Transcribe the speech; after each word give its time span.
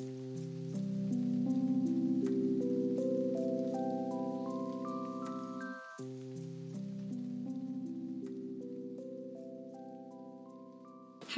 Hi, 0.00 0.06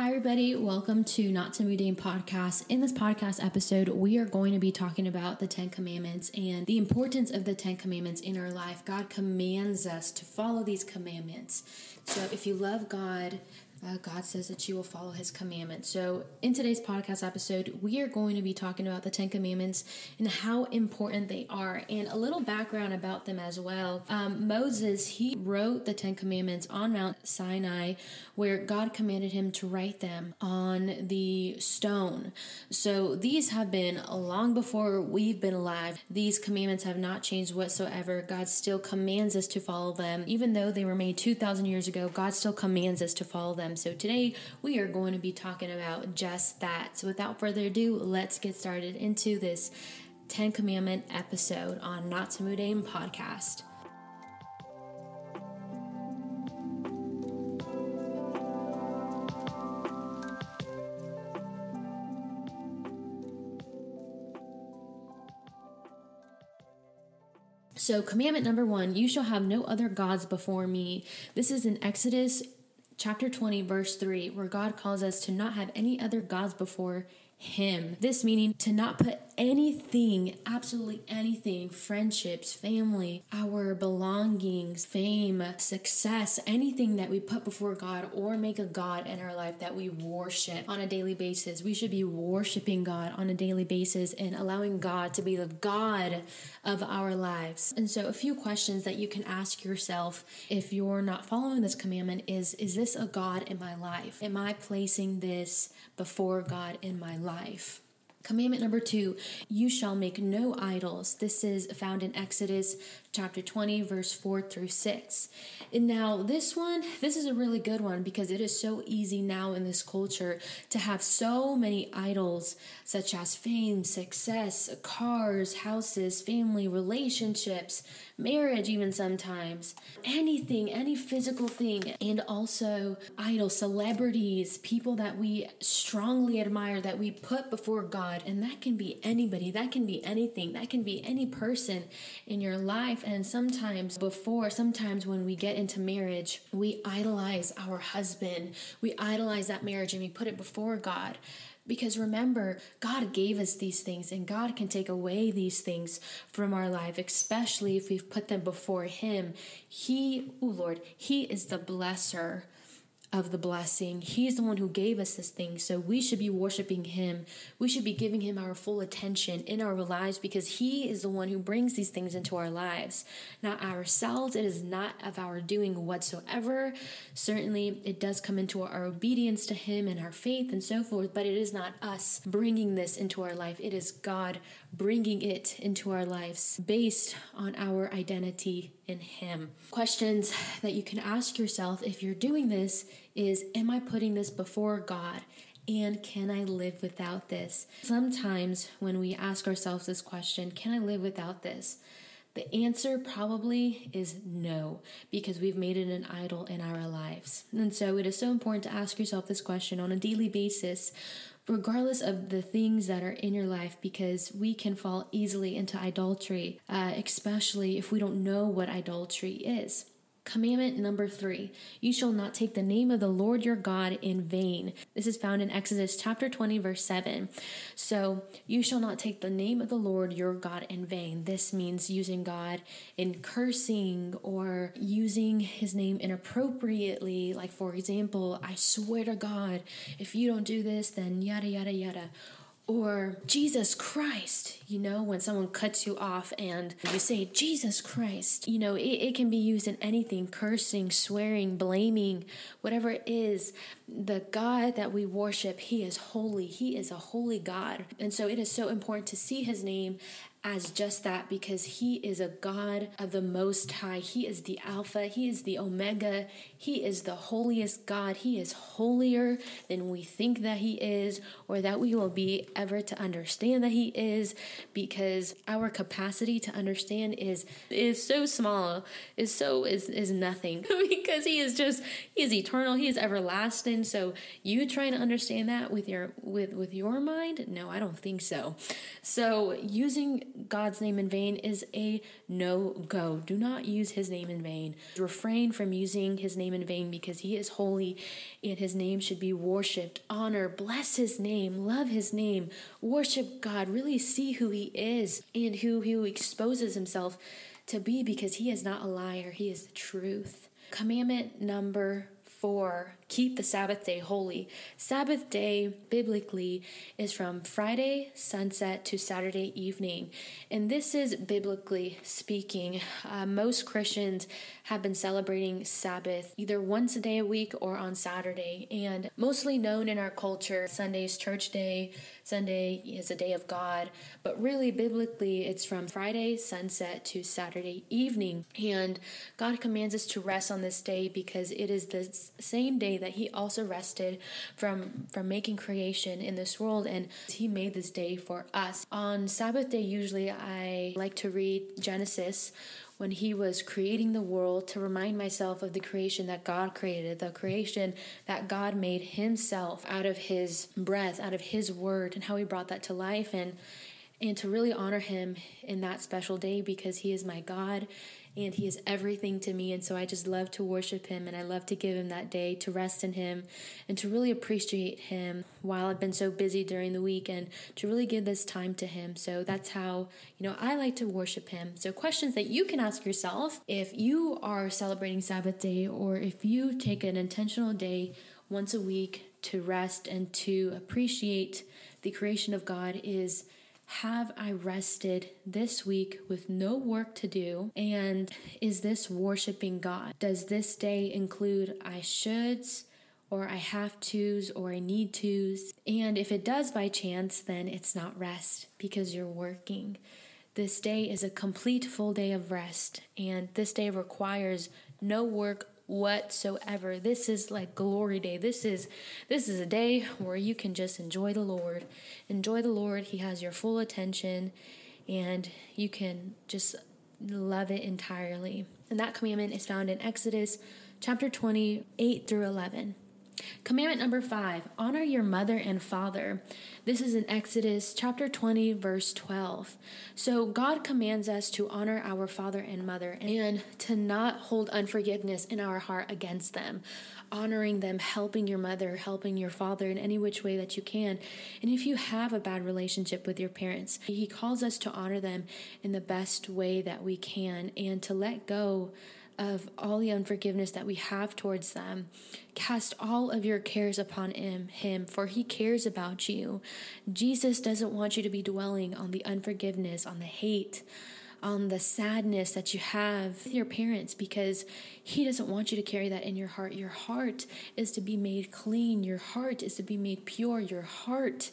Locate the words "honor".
300.08-300.48, 364.72-365.00, 434.78-435.02, 441.68-442.02, 454.90-455.20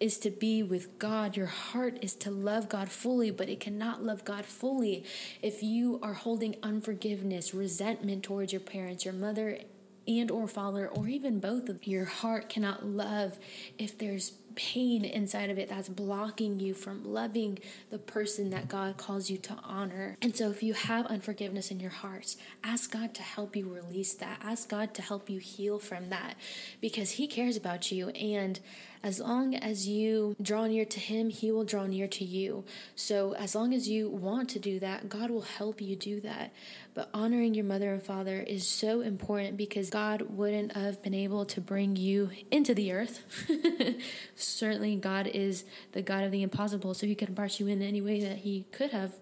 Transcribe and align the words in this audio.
is 0.00 0.18
to 0.18 0.30
be 0.30 0.62
with 0.62 0.98
God. 0.98 1.36
Your 1.36 1.46
heart 1.46 1.98
is 2.02 2.14
to 2.16 2.30
love 2.30 2.68
God 2.68 2.88
fully, 2.88 3.30
but 3.30 3.48
it 3.48 3.60
cannot 3.60 4.02
love 4.02 4.24
God 4.24 4.44
fully 4.44 5.04
if 5.42 5.62
you 5.62 5.98
are 6.02 6.14
holding 6.14 6.56
unforgiveness, 6.62 7.54
resentment 7.54 8.22
towards 8.22 8.52
your 8.52 8.60
parents, 8.60 9.04
your 9.04 9.14
mother 9.14 9.58
and 10.06 10.30
or 10.30 10.46
father 10.46 10.88
or 10.88 11.08
even 11.08 11.40
both 11.40 11.68
of 11.68 11.86
your 11.86 12.04
heart 12.04 12.48
cannot 12.48 12.84
love 12.84 13.38
if 13.78 13.96
there's 13.98 14.32
pain 14.56 15.04
inside 15.04 15.50
of 15.50 15.58
it 15.58 15.68
that's 15.68 15.88
blocking 15.88 16.58
you 16.58 16.74
from 16.74 17.04
loving 17.04 17.58
the 17.90 17.98
person 17.98 18.50
that 18.50 18.68
God 18.68 18.96
calls 18.96 19.30
you 19.30 19.36
to 19.38 19.56
honor. 19.62 20.16
And 20.20 20.34
so, 20.34 20.50
if 20.50 20.62
you 20.62 20.72
have 20.74 21.06
unforgiveness 21.06 21.70
in 21.70 21.78
your 21.78 21.90
heart, 21.90 22.34
ask 22.64 22.90
God 22.90 23.14
to 23.14 23.22
help 23.22 23.54
you 23.54 23.68
release 23.68 24.14
that. 24.14 24.40
Ask 24.42 24.68
God 24.68 24.94
to 24.94 25.02
help 25.02 25.30
you 25.30 25.38
heal 25.38 25.78
from 25.78 26.08
that 26.08 26.34
because 26.80 27.12
He 27.12 27.28
cares 27.28 27.56
about 27.56 27.92
you. 27.92 28.08
And 28.10 28.58
as 29.06 29.20
long 29.20 29.54
as 29.54 29.86
you 29.86 30.34
draw 30.42 30.66
near 30.66 30.84
to 30.84 30.98
Him, 30.98 31.30
He 31.30 31.52
will 31.52 31.62
draw 31.62 31.86
near 31.86 32.08
to 32.08 32.24
you. 32.24 32.64
So, 32.96 33.36
as 33.36 33.54
long 33.54 33.72
as 33.72 33.88
you 33.88 34.10
want 34.10 34.48
to 34.50 34.58
do 34.58 34.80
that, 34.80 35.08
God 35.08 35.30
will 35.30 35.42
help 35.42 35.80
you 35.80 35.94
do 35.94 36.20
that. 36.22 36.52
But 36.92 37.08
honoring 37.14 37.54
your 37.54 37.66
mother 37.66 37.92
and 37.92 38.02
father 38.02 38.40
is 38.40 38.66
so 38.66 39.02
important 39.02 39.56
because 39.56 39.90
God 39.90 40.22
wouldn't 40.22 40.72
have 40.72 41.04
been 41.04 41.14
able 41.14 41.44
to 41.46 41.60
bring 41.60 41.94
you 41.94 42.30
into 42.50 42.74
the 42.74 42.90
earth. 42.90 43.22
Certainly, 44.34 44.96
God 44.96 45.28
is 45.28 45.64
the 45.92 46.02
God 46.02 46.24
of 46.24 46.32
the 46.32 46.42
impossible, 46.42 46.92
so 46.92 47.06
He 47.06 47.14
could 47.14 47.28
have 47.28 47.36
brought 47.36 47.60
you 47.60 47.68
in 47.68 47.82
any 47.82 48.00
way 48.00 48.20
that 48.22 48.38
He 48.38 48.64
could 48.72 48.90
have 48.90 49.12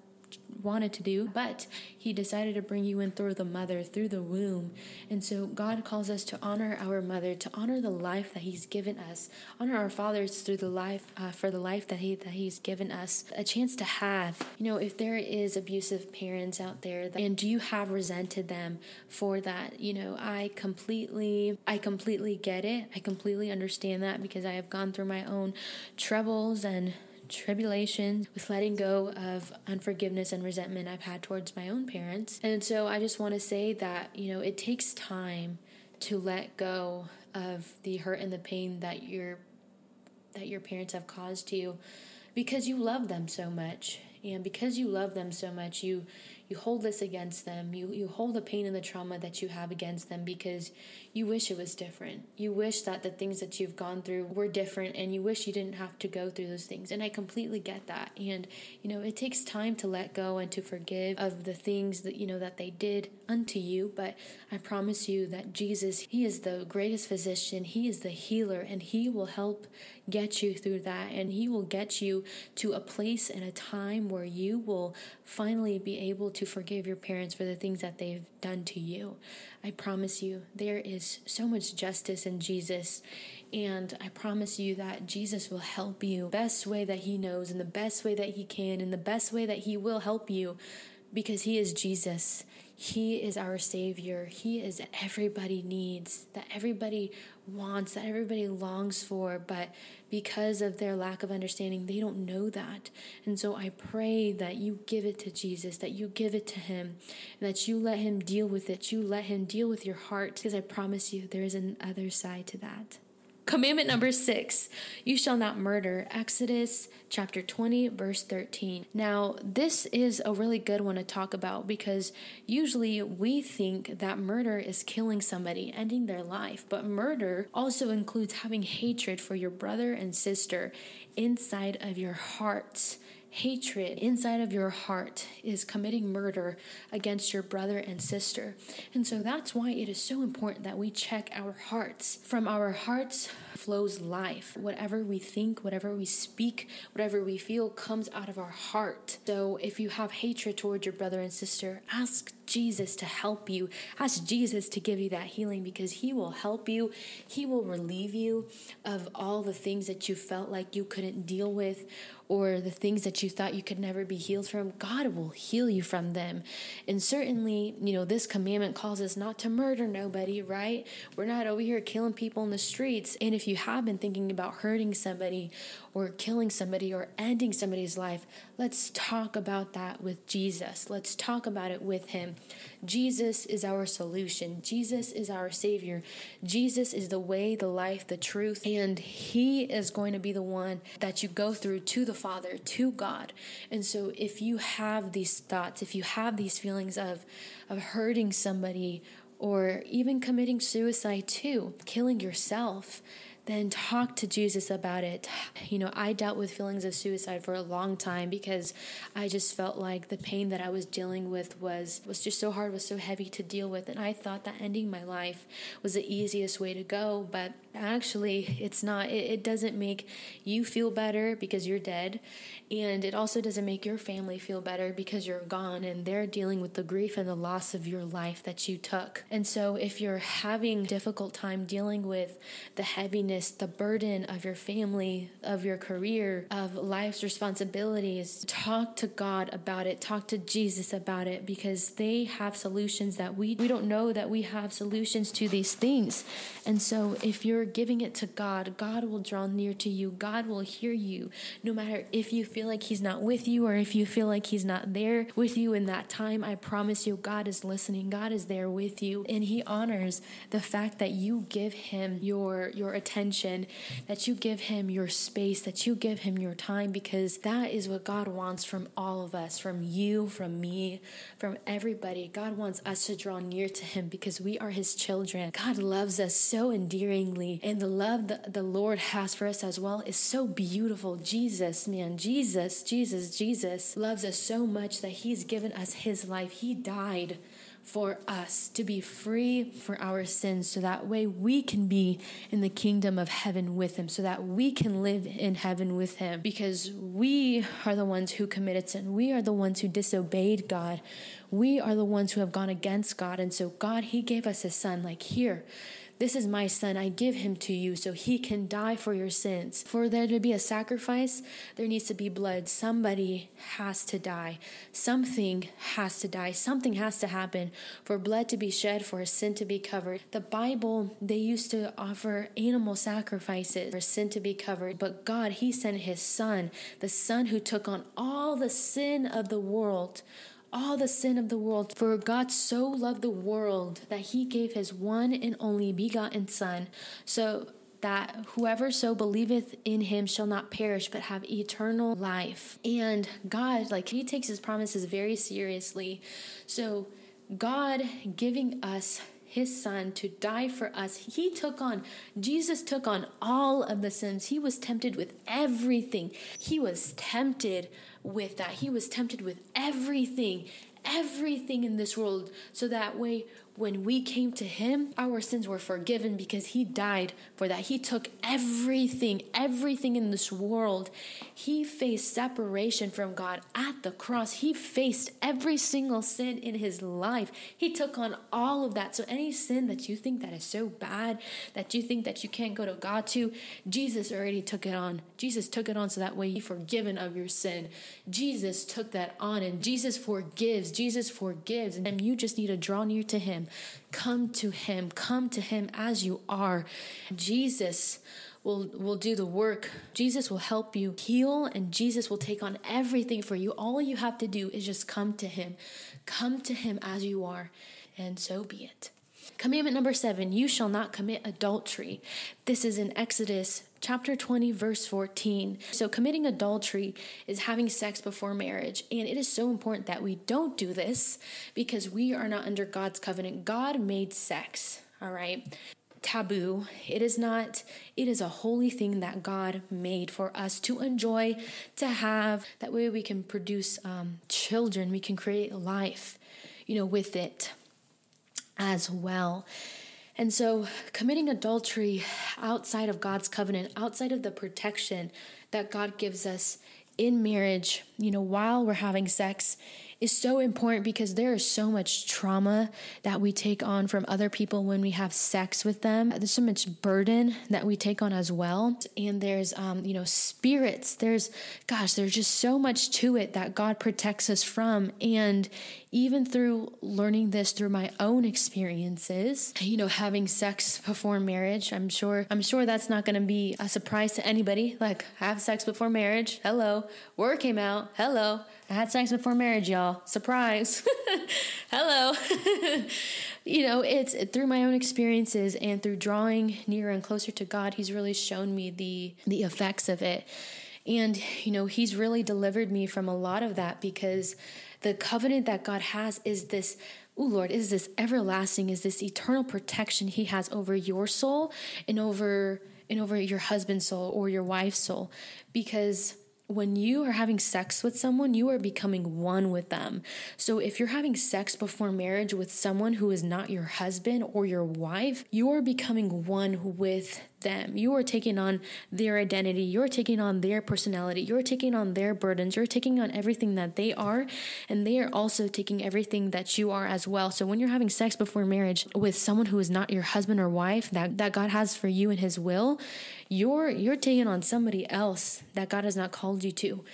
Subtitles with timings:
[0.63, 4.23] wanted to do, but He decided to bring you in through the mother, through the
[4.23, 4.73] womb.
[5.11, 8.67] And so God calls us to honor our mother, to honor the life that He's
[8.67, 9.29] given us,
[9.61, 12.91] honor our fathers through the life uh, for the life that He that He's given
[12.91, 14.41] us, a chance to have.
[14.59, 18.79] You know, if there is abusive parents out there, that, and you have resented them
[19.09, 22.87] for that, you know, I completely, I completely get it.
[22.95, 25.55] I completely understand that because I have gone through my own
[25.97, 26.95] troubles and
[27.35, 32.41] tribulations, with letting go of unforgiveness and resentment I've had towards my own parents.
[32.43, 35.59] And so I just want to say that, you know, it takes time
[36.01, 39.39] to let go of the hurt and the pain that your
[40.35, 41.79] that your parents have caused you
[42.35, 44.01] because you love them so much.
[44.25, 46.07] And because you love them so much, you
[46.49, 47.75] you hold this against them.
[47.75, 50.71] You you hold the pain and the trauma that you have against them because
[51.15, 52.29] you wish it was different.
[52.37, 55.53] You wish that the things that you've gone through were different and you wish you
[55.53, 56.91] didn't have to go through those things.
[56.91, 58.11] And I completely get that.
[58.19, 58.49] And
[58.83, 62.17] you know, it takes time to let go and to forgive of the things that
[62.17, 64.19] you know that they did unto you, but
[64.51, 67.63] I promise you that Jesus, he is the greatest physician.
[67.63, 69.69] He is the healer and he will help
[70.11, 72.25] get you through that and he will get you
[72.57, 74.95] to a place and a time where you will
[75.25, 79.17] finally be able to forgive your parents for the things that they've done to you.
[79.63, 83.03] I promise you, there is so much justice in Jesus.
[83.53, 87.59] And I promise you that Jesus will help you best way that he knows, in
[87.59, 90.57] the best way that he can, in the best way that he will help you
[91.13, 92.45] because he is Jesus.
[92.77, 94.27] He is our Savior.
[94.27, 97.13] He is that everybody needs, that everybody
[97.47, 99.73] wants, that everybody longs for, but
[100.11, 102.91] because of their lack of understanding, they don't know that.
[103.25, 106.59] And so I pray that you give it to Jesus, that you give it to
[106.59, 106.97] Him,
[107.41, 108.91] and that you let Him deal with it.
[108.91, 112.47] You let Him deal with your heart, because I promise you there is another side
[112.49, 112.99] to that.
[113.47, 114.71] Commandment number six
[115.05, 116.07] you shall not murder.
[116.11, 118.87] Exodus chapter 20, verse 13.
[118.95, 122.13] Now, this is a really good one to talk about because
[122.47, 128.35] usually we think that murder is killing somebody, ending their life, but murder also includes
[128.35, 130.73] having hatred for your brother and sister
[131.15, 132.99] inside of your hearts
[133.35, 136.57] hatred inside of your heart is committing murder
[136.93, 138.55] against your brother and sister.
[138.95, 142.21] And so that's why it is so important that we check our hearts.
[142.23, 144.57] From our hearts flows life.
[144.57, 149.19] Whatever we think, whatever we speak, whatever we feel comes out of our heart.
[149.27, 153.69] So if you have hatred towards your brother and sister, ask Jesus to help you.
[153.99, 156.91] Ask Jesus to give you that healing because He will help you.
[157.27, 158.47] He will relieve you
[158.85, 161.87] of all the things that you felt like you couldn't deal with
[162.29, 164.73] or the things that you thought you could never be healed from.
[164.79, 166.43] God will heal you from them.
[166.89, 170.87] And certainly, you know, this commandment calls us not to murder nobody, right?
[171.17, 173.17] We're not over here killing people in the streets.
[173.21, 175.51] And if you have been thinking about hurting somebody
[175.93, 178.27] or killing somebody or ending somebody's life,
[178.59, 180.91] let's talk about that with Jesus.
[180.91, 182.37] Let's talk about it with Him.
[182.85, 186.03] Jesus is our solution, Jesus is our Savior.
[186.43, 190.43] Jesus is the way, the life, the truth, and He is going to be the
[190.43, 193.33] one that you go through to the Father, to God.
[193.71, 197.25] And so if you have these thoughts, if you have these feelings of,
[197.69, 199.03] of hurting somebody,
[199.39, 203.03] or even committing suicide too, killing yourself,
[203.47, 205.29] then talk to Jesus about it.
[205.69, 208.73] You know, I dealt with feelings of suicide for a long time because
[209.15, 212.51] I just felt like the pain that I was dealing with was was just so
[212.51, 215.47] hard, was so heavy to deal with, and I thought that ending my life
[215.83, 219.11] was the easiest way to go, but actually it's not.
[219.11, 220.09] It, it doesn't make
[220.43, 222.21] you feel better because you're dead,
[222.71, 226.61] and it also doesn't make your family feel better because you're gone and they're dealing
[226.61, 229.25] with the grief and the loss of your life that you took.
[229.31, 232.39] And so if you're having difficult time dealing with
[232.77, 238.45] the heaviness the burden of your family, of your career, of life's responsibilities.
[238.47, 240.01] Talk to God about it.
[240.01, 244.31] Talk to Jesus about it because they have solutions that we we don't know that
[244.31, 246.25] we have solutions to these things.
[246.65, 250.11] And so if you're giving it to God, God will draw near to you.
[250.11, 251.31] God will hear you
[251.63, 254.47] no matter if you feel like he's not with you or if you feel like
[254.47, 256.45] he's not there with you in that time.
[256.45, 258.11] I promise you God is listening.
[258.11, 262.71] God is there with you and he honors the fact that you give him your
[262.75, 263.67] your attention attention,
[264.07, 267.89] that you give Him your space, that you give Him your time, because that is
[267.89, 271.01] what God wants from all of us, from you, from me,
[271.39, 272.29] from everybody.
[272.33, 275.53] God wants us to draw near to Him because we are His children.
[275.65, 279.81] God loves us so endearingly, and the love that the Lord has for us as
[279.81, 281.17] well is so beautiful.
[281.17, 286.53] Jesus, man, Jesus, Jesus, Jesus loves us so much that He's given us His life.
[286.53, 287.39] He died
[287.85, 292.19] for us to be free for our sins so that way we can be
[292.51, 296.17] in the kingdom of heaven with him so that we can live in heaven with
[296.17, 296.41] him.
[296.41, 299.13] Because we are the ones who committed sin.
[299.13, 301.03] We are the ones who disobeyed god.
[301.51, 303.39] We are the ones who have gone against god.
[303.39, 305.65] And so god he gave us his son like here
[306.21, 306.97] This is my son.
[306.97, 309.83] I give him to you so he can die for your sins.
[309.83, 311.43] For there to be a sacrifice,
[311.75, 312.69] there needs to be blood.
[312.69, 314.61] Somebody has to die.
[314.93, 316.53] Something has to die.
[316.53, 317.73] Something has to happen
[318.05, 320.23] for blood to be shed, for a sin to be covered.
[320.31, 325.01] The Bible, they used to offer animal sacrifices for sin to be covered.
[325.01, 329.49] But God, He sent His Son, the Son who took on all the sin of
[329.49, 330.23] the world
[330.75, 331.97] all the sin of the world.
[331.97, 336.89] For God so loved the world that he gave his one and only begotten Son,
[337.25, 337.69] so
[338.01, 342.79] that whoever so believeth in him shall not perish but have eternal life.
[342.85, 346.21] And God, like, he takes his promises very seriously.
[346.67, 347.07] So,
[347.57, 348.03] God
[348.37, 349.23] giving us
[349.55, 351.17] his son to die for us.
[351.17, 352.03] He took on,
[352.39, 354.47] Jesus took on all of the sins.
[354.47, 356.33] He was tempted with everything.
[356.59, 357.89] He was tempted
[358.25, 358.71] with that.
[358.71, 360.65] He was tempted with everything,
[361.05, 363.45] everything in this world, so that way
[363.77, 367.81] when we came to him, our sins were forgiven because he died for that.
[367.81, 371.11] He took everything, everything in this world.
[371.53, 374.53] He faced separation from God at the cross.
[374.55, 377.51] He faced every single sin in his life.
[377.77, 379.17] He took on all of that.
[379.17, 381.41] So any sin that you think that is so bad
[381.75, 383.53] that you think that you can't go to God to,
[383.89, 385.21] Jesus already took it on.
[385.37, 387.89] Jesus took it on so that way you forgiven of your sin.
[388.31, 390.93] Jesus took that on and Jesus forgives.
[390.93, 391.97] Jesus forgives.
[391.97, 393.64] And you just need to draw near to him
[394.13, 395.11] Come to him.
[395.11, 396.85] Come to him as you are.
[397.35, 398.19] Jesus
[398.63, 399.91] will will do the work.
[400.15, 403.71] Jesus will help you heal and Jesus will take on everything for you.
[403.73, 405.77] All you have to do is just come to him.
[406.27, 407.71] Come to him as you are
[408.17, 409.11] and so be it.
[409.59, 412.21] Commandment number 7, you shall not commit adultery.
[412.65, 415.79] This is in Exodus chapter 20, verse 14.
[415.91, 417.15] So, committing adultery
[417.47, 419.03] is having sex before marriage.
[419.11, 421.39] And it is so important that we don't do this
[421.73, 423.65] because we are not under God's covenant.
[423.65, 425.75] God made sex, all right?
[426.21, 426.87] Taboo.
[427.09, 427.83] It is not,
[428.15, 431.57] it is a holy thing that God made for us to enjoy,
[431.97, 432.67] to have.
[432.81, 436.39] That way we can produce um, children, we can create life,
[436.87, 437.73] you know, with it
[438.77, 439.65] as well.
[440.37, 442.25] And so, committing adultery
[442.61, 445.31] outside of God's covenant, outside of the protection
[445.71, 446.79] that God gives us
[447.19, 449.77] in marriage, you know, while we're having sex,
[450.21, 452.91] is so important because there is so much trauma
[453.25, 456.31] that we take on from other people when we have sex with them.
[456.31, 458.99] There's so much burden that we take on as well.
[459.17, 461.15] And there's, um, you know, spirits.
[461.17, 461.51] There's,
[461.87, 465.13] gosh, there's just so much to it that God protects us from.
[465.21, 465.69] And
[466.11, 472.09] even through learning this through my own experiences, you know, having sex before marriage, I'm
[472.09, 474.97] sure, I'm sure that's not going to be a surprise to anybody.
[475.01, 476.61] Like, have sex before marriage.
[476.63, 477.04] Hello.
[477.37, 478.11] Word came out.
[478.15, 478.61] Hello.
[478.91, 480.23] I had sex before marriage, y'all.
[480.25, 481.07] Surprise.
[481.91, 482.33] Hello.
[483.65, 487.95] you know, it's through my own experiences and through drawing nearer and closer to God,
[487.95, 490.47] He's really shown me the the effects of it.
[491.07, 494.57] And, you know, He's really delivered me from a lot of that because
[495.01, 496.97] the covenant that God has is this
[497.37, 501.73] oh Lord, is this everlasting, is this eternal protection He has over your soul
[502.07, 505.31] and over and over your husband's soul or your wife's soul.
[505.73, 506.35] Because
[506.67, 510.23] when you are having sex with someone, you are becoming one with them.
[510.57, 514.65] So if you're having sex before marriage with someone who is not your husband or
[514.65, 517.97] your wife, you are becoming one with them.
[517.97, 519.83] You are taking on their identity.
[519.83, 521.43] You're taking on their personality.
[521.43, 522.77] You're taking on their burdens.
[522.77, 524.47] You're taking on everything that they are,
[524.89, 527.51] and they are also taking everything that you are as well.
[527.51, 530.69] So when you're having sex before marriage with someone who is not your husband or
[530.69, 533.01] wife that, that God has for you in his will,
[533.49, 537.05] you're you're taking on somebody else that God has not called you to.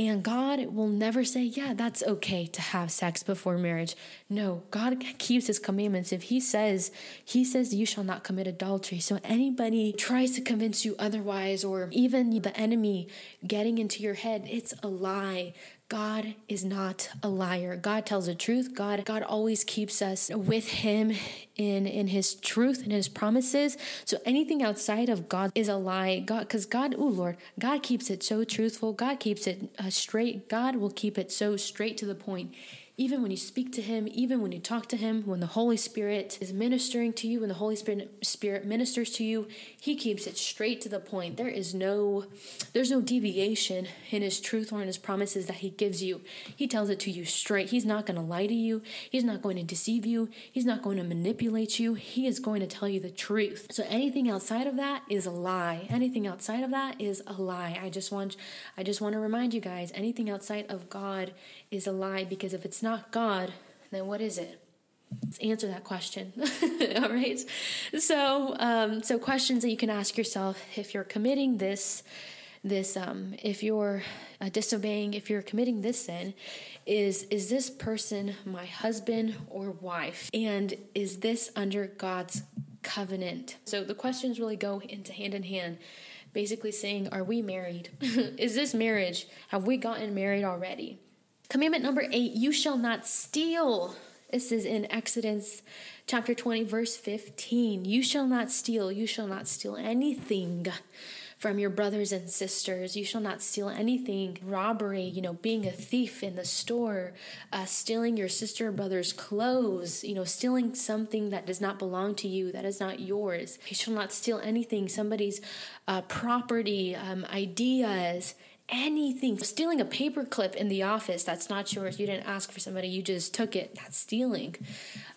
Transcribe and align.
And 0.00 0.22
God 0.22 0.74
will 0.74 0.88
never 0.88 1.24
say, 1.24 1.42
Yeah, 1.42 1.74
that's 1.74 2.02
okay 2.02 2.46
to 2.46 2.62
have 2.62 2.90
sex 2.90 3.22
before 3.22 3.58
marriage. 3.58 3.94
No, 4.30 4.62
God 4.70 4.98
keeps 5.18 5.46
his 5.46 5.58
commandments. 5.58 6.10
If 6.10 6.22
he 6.22 6.40
says, 6.40 6.90
He 7.22 7.44
says, 7.44 7.74
You 7.74 7.84
shall 7.84 8.02
not 8.02 8.24
commit 8.24 8.46
adultery. 8.46 8.98
So 8.98 9.20
anybody 9.22 9.92
tries 9.92 10.30
to 10.36 10.40
convince 10.40 10.86
you 10.86 10.96
otherwise, 10.98 11.64
or 11.64 11.90
even 11.92 12.30
the 12.40 12.56
enemy 12.56 13.08
getting 13.46 13.76
into 13.76 14.02
your 14.02 14.14
head, 14.14 14.46
it's 14.48 14.72
a 14.82 14.88
lie. 14.88 15.52
God 15.90 16.36
is 16.46 16.64
not 16.64 17.10
a 17.20 17.28
liar. 17.28 17.74
God 17.74 18.06
tells 18.06 18.26
the 18.26 18.34
truth. 18.36 18.74
God 18.76 19.04
God 19.04 19.24
always 19.24 19.64
keeps 19.64 20.00
us 20.00 20.30
with 20.32 20.68
him 20.68 21.12
in 21.56 21.88
in 21.88 22.06
his 22.06 22.34
truth 22.36 22.84
and 22.84 22.92
his 22.92 23.08
promises. 23.08 23.76
So 24.04 24.18
anything 24.24 24.62
outside 24.62 25.08
of 25.08 25.28
God 25.28 25.50
is 25.56 25.68
a 25.68 25.74
lie. 25.74 26.20
God 26.20 26.48
cuz 26.48 26.64
God, 26.64 26.94
oh 26.96 27.08
Lord, 27.08 27.38
God 27.58 27.82
keeps 27.82 28.08
it 28.08 28.22
so 28.22 28.44
truthful. 28.44 28.92
God 28.92 29.18
keeps 29.18 29.48
it 29.48 29.68
uh, 29.80 29.90
straight. 29.90 30.48
God 30.48 30.76
will 30.76 30.92
keep 30.92 31.18
it 31.18 31.32
so 31.32 31.56
straight 31.56 31.98
to 31.98 32.06
the 32.06 32.14
point 32.14 32.54
even 32.96 33.22
when 33.22 33.30
you 33.30 33.36
speak 33.36 33.72
to 33.72 33.82
him, 33.82 34.06
even 34.12 34.42
when 34.42 34.52
you 34.52 34.58
talk 34.58 34.86
to 34.88 34.96
him, 34.96 35.22
when 35.26 35.40
the 35.40 35.46
Holy 35.46 35.76
Spirit 35.78 36.36
is 36.40 36.52
ministering 36.52 37.12
to 37.14 37.26
you, 37.26 37.40
when 37.40 37.48
the 37.48 37.54
Holy 37.54 37.76
Spirit 37.76 38.18
Spirit 38.22 38.66
ministers 38.66 39.10
to 39.12 39.24
you, 39.24 39.48
he 39.80 39.96
keeps 39.96 40.26
it 40.26 40.36
straight 40.36 40.80
to 40.82 40.88
the 40.88 41.00
point. 41.00 41.36
There 41.36 41.48
is 41.48 41.74
no 41.74 42.26
there's 42.74 42.90
no 42.90 43.00
deviation 43.00 43.88
in 44.10 44.20
his 44.20 44.40
truth 44.40 44.72
or 44.72 44.82
in 44.82 44.86
his 44.86 44.98
promises 44.98 45.46
that 45.46 45.56
he 45.56 45.70
gives 45.70 46.02
you. 46.02 46.20
He 46.54 46.66
tells 46.66 46.90
it 46.90 47.00
to 47.00 47.10
you 47.10 47.24
straight. 47.24 47.70
He's 47.70 47.86
not 47.86 48.04
going 48.04 48.16
to 48.16 48.22
lie 48.22 48.46
to 48.46 48.54
you. 48.54 48.82
He's 49.10 49.24
not 49.24 49.40
going 49.40 49.56
to 49.56 49.62
deceive 49.62 50.04
you. 50.04 50.28
He's 50.52 50.66
not 50.66 50.82
going 50.82 50.98
to 50.98 51.04
manipulate 51.04 51.78
you. 51.78 51.94
He 51.94 52.26
is 52.26 52.38
going 52.38 52.60
to 52.60 52.66
tell 52.66 52.88
you 52.88 53.00
the 53.00 53.10
truth. 53.10 53.68
So 53.70 53.84
anything 53.88 54.28
outside 54.28 54.66
of 54.66 54.76
that 54.76 55.04
is 55.08 55.24
a 55.24 55.30
lie. 55.30 55.86
Anything 55.88 56.26
outside 56.26 56.62
of 56.62 56.70
that 56.72 57.00
is 57.00 57.22
a 57.26 57.32
lie. 57.32 57.78
I 57.82 57.88
just 57.88 58.12
want 58.12 58.36
I 58.76 58.82
just 58.82 59.00
want 59.00 59.14
to 59.14 59.20
remind 59.20 59.54
you 59.54 59.60
guys, 59.60 59.90
anything 59.94 60.28
outside 60.28 60.66
of 60.68 60.90
God 60.90 61.32
is 61.70 61.86
a 61.86 61.92
lie 61.92 62.24
because 62.24 62.52
if 62.52 62.64
it's 62.64 62.82
not 62.82 62.89
God, 63.10 63.52
then 63.90 64.06
what 64.06 64.20
is 64.20 64.38
it? 64.38 64.62
Let's 65.24 65.38
answer 65.38 65.66
that 65.68 65.84
question. 65.84 66.32
All 67.02 67.10
right. 67.10 67.38
So, 67.98 68.54
um, 68.58 69.02
so 69.02 69.18
questions 69.18 69.62
that 69.62 69.70
you 69.70 69.76
can 69.76 69.90
ask 69.90 70.16
yourself 70.16 70.62
if 70.76 70.94
you're 70.94 71.04
committing 71.04 71.58
this, 71.58 72.04
this, 72.62 72.96
um, 72.96 73.34
if 73.42 73.62
you're 73.62 74.02
uh, 74.40 74.48
disobeying, 74.50 75.14
if 75.14 75.28
you're 75.28 75.42
committing 75.42 75.82
this 75.82 76.04
sin, 76.04 76.34
is 76.86 77.24
is 77.24 77.50
this 77.50 77.70
person 77.70 78.36
my 78.44 78.66
husband 78.66 79.34
or 79.48 79.72
wife, 79.72 80.30
and 80.32 80.74
is 80.94 81.18
this 81.18 81.50
under 81.56 81.86
God's 81.86 82.42
covenant? 82.82 83.56
So 83.64 83.82
the 83.82 83.94
questions 83.94 84.38
really 84.38 84.56
go 84.56 84.80
into 84.80 85.12
hand 85.12 85.34
in 85.34 85.42
hand 85.42 85.78
basically 86.32 86.72
saying, 86.72 87.08
Are 87.08 87.24
we 87.24 87.42
married? 87.42 87.90
Is 88.00 88.54
this 88.54 88.74
marriage? 88.74 89.26
Have 89.48 89.66
we 89.66 89.76
gotten 89.76 90.14
married 90.14 90.44
already? 90.44 91.00
Commandment 91.50 91.82
number 91.82 92.04
eight 92.12 92.32
you 92.32 92.52
shall 92.52 92.78
not 92.78 93.08
steal. 93.08 93.96
This 94.30 94.52
is 94.52 94.64
in 94.64 94.90
Exodus 94.92 95.62
chapter 96.06 96.32
20, 96.32 96.62
verse 96.62 96.96
15. 96.96 97.84
You 97.84 98.04
shall 98.04 98.28
not 98.28 98.52
steal. 98.52 98.92
You 98.92 99.04
shall 99.04 99.26
not 99.26 99.48
steal 99.48 99.74
anything 99.74 100.68
from 101.38 101.58
your 101.58 101.70
brothers 101.70 102.12
and 102.12 102.30
sisters. 102.30 102.96
You 102.96 103.04
shall 103.04 103.20
not 103.20 103.42
steal 103.42 103.68
anything. 103.68 104.38
Robbery, 104.44 105.02
you 105.02 105.20
know, 105.20 105.32
being 105.32 105.66
a 105.66 105.72
thief 105.72 106.22
in 106.22 106.36
the 106.36 106.44
store, 106.44 107.14
uh, 107.52 107.64
stealing 107.64 108.16
your 108.16 108.28
sister 108.28 108.68
or 108.68 108.72
brother's 108.72 109.12
clothes, 109.12 110.04
you 110.04 110.14
know, 110.14 110.22
stealing 110.22 110.76
something 110.76 111.30
that 111.30 111.46
does 111.46 111.60
not 111.60 111.80
belong 111.80 112.14
to 112.16 112.28
you, 112.28 112.52
that 112.52 112.64
is 112.64 112.78
not 112.78 113.00
yours. 113.00 113.58
You 113.66 113.74
shall 113.74 113.94
not 113.94 114.12
steal 114.12 114.38
anything, 114.38 114.88
somebody's 114.88 115.40
uh, 115.88 116.02
property, 116.02 116.94
um, 116.94 117.26
ideas, 117.32 118.36
anything. 118.70 119.38
Stealing 119.38 119.80
a 119.80 119.84
paper 119.84 120.24
clip 120.24 120.54
in 120.54 120.68
the 120.68 120.82
office 120.82 121.24
that's 121.24 121.50
not 121.50 121.72
yours. 121.72 121.98
You 121.98 122.06
didn't 122.06 122.26
ask 122.26 122.52
for 122.52 122.60
somebody, 122.60 122.88
you 122.88 123.02
just 123.02 123.34
took 123.34 123.54
it. 123.54 123.74
That's 123.74 123.96
stealing. 123.96 124.56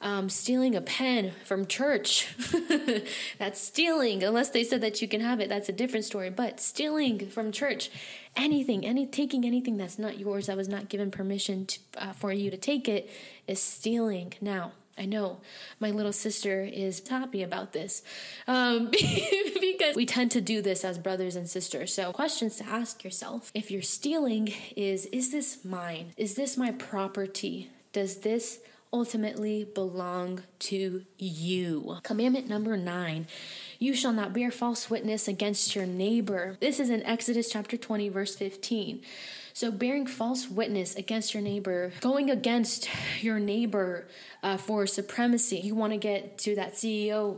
Um, 0.02 0.30
stealing 0.30 0.76
a 0.76 0.82
pen 0.82 1.34
from 1.46 1.66
church. 1.66 2.36
that's 3.38 3.62
stealing. 3.62 4.24
Unless 4.24 4.50
they 4.50 4.64
said 4.64 4.82
that 4.82 5.02
you 5.02 5.08
can 5.08 5.22
have 5.22 5.40
it, 5.40 5.50
that's 5.50 5.70
a 5.70 5.74
different 5.74 6.06
story. 6.06 6.30
But 6.30 6.60
stealing 6.60 7.30
from 7.30 7.52
church, 7.52 7.90
anything, 8.36 8.86
any 8.86 9.06
taking 9.06 9.46
anything 9.46 9.78
that's 9.78 10.00
not 10.00 10.20
yours, 10.20 10.48
that 10.48 10.58
was 10.58 10.68
not 10.68 10.90
given 10.90 11.12
permission 11.12 11.66
to, 11.66 11.80
uh, 11.98 12.14
for 12.14 12.34
you 12.34 12.52
to 12.52 12.58
take 12.58 12.88
it, 12.90 13.10
is 13.48 13.62
stealing. 13.62 14.34
Now, 14.42 14.74
I 14.98 15.06
know 15.06 15.42
my 15.80 15.92
little 15.92 16.14
sister 16.14 16.64
is 16.64 17.06
happy 17.08 17.42
about 17.42 17.74
this 17.74 18.04
um, 18.48 18.92
because 19.62 19.96
we 19.96 20.06
tend 20.06 20.32
to 20.32 20.42
do 20.42 20.62
this 20.62 20.86
as 20.86 20.98
brothers 20.98 21.36
and 21.36 21.50
sisters. 21.50 21.94
So, 21.94 22.12
questions 22.12 22.58
to 22.58 22.66
ask 22.66 23.04
yourself 23.04 23.52
if 23.54 23.72
you're 23.72 23.82
stealing 23.82 24.54
is 24.76 25.06
Is 25.08 25.32
this 25.32 25.66
mine? 25.66 26.14
Is 26.18 26.36
this 26.36 26.58
my 26.58 26.72
property? 26.72 27.72
Does 27.92 28.18
this 28.18 28.60
ultimately 28.92 29.64
belong 29.64 30.44
to 30.60 31.06
you? 31.18 31.98
Commandment 32.04 32.48
number 32.48 32.78
nine 32.78 33.28
you 33.80 33.94
shall 33.94 34.14
not 34.14 34.32
bear 34.32 34.50
false 34.50 34.90
witness 34.90 35.28
against 35.28 35.76
your 35.76 35.86
neighbor. 35.86 36.56
This 36.62 36.80
is 36.80 36.90
in 36.90 37.04
Exodus 37.04 37.50
chapter 37.50 37.76
20, 37.76 38.08
verse 38.08 38.34
15. 38.34 39.02
So, 39.56 39.72
bearing 39.72 40.08
false 40.08 40.50
witness 40.50 40.96
against 40.96 41.36
your 41.36 41.44
neighbor, 41.44 41.94
going 42.02 42.32
against 42.32 42.90
your 43.22 43.40
neighbor 43.40 44.08
uh, 44.42 44.58
for 44.58 44.88
supremacy, 44.88 45.58
you 45.58 45.76
want 45.76 45.94
to 45.94 45.98
get 45.98 46.40
to 46.40 46.56
that 46.56 46.74
CEO 46.74 47.38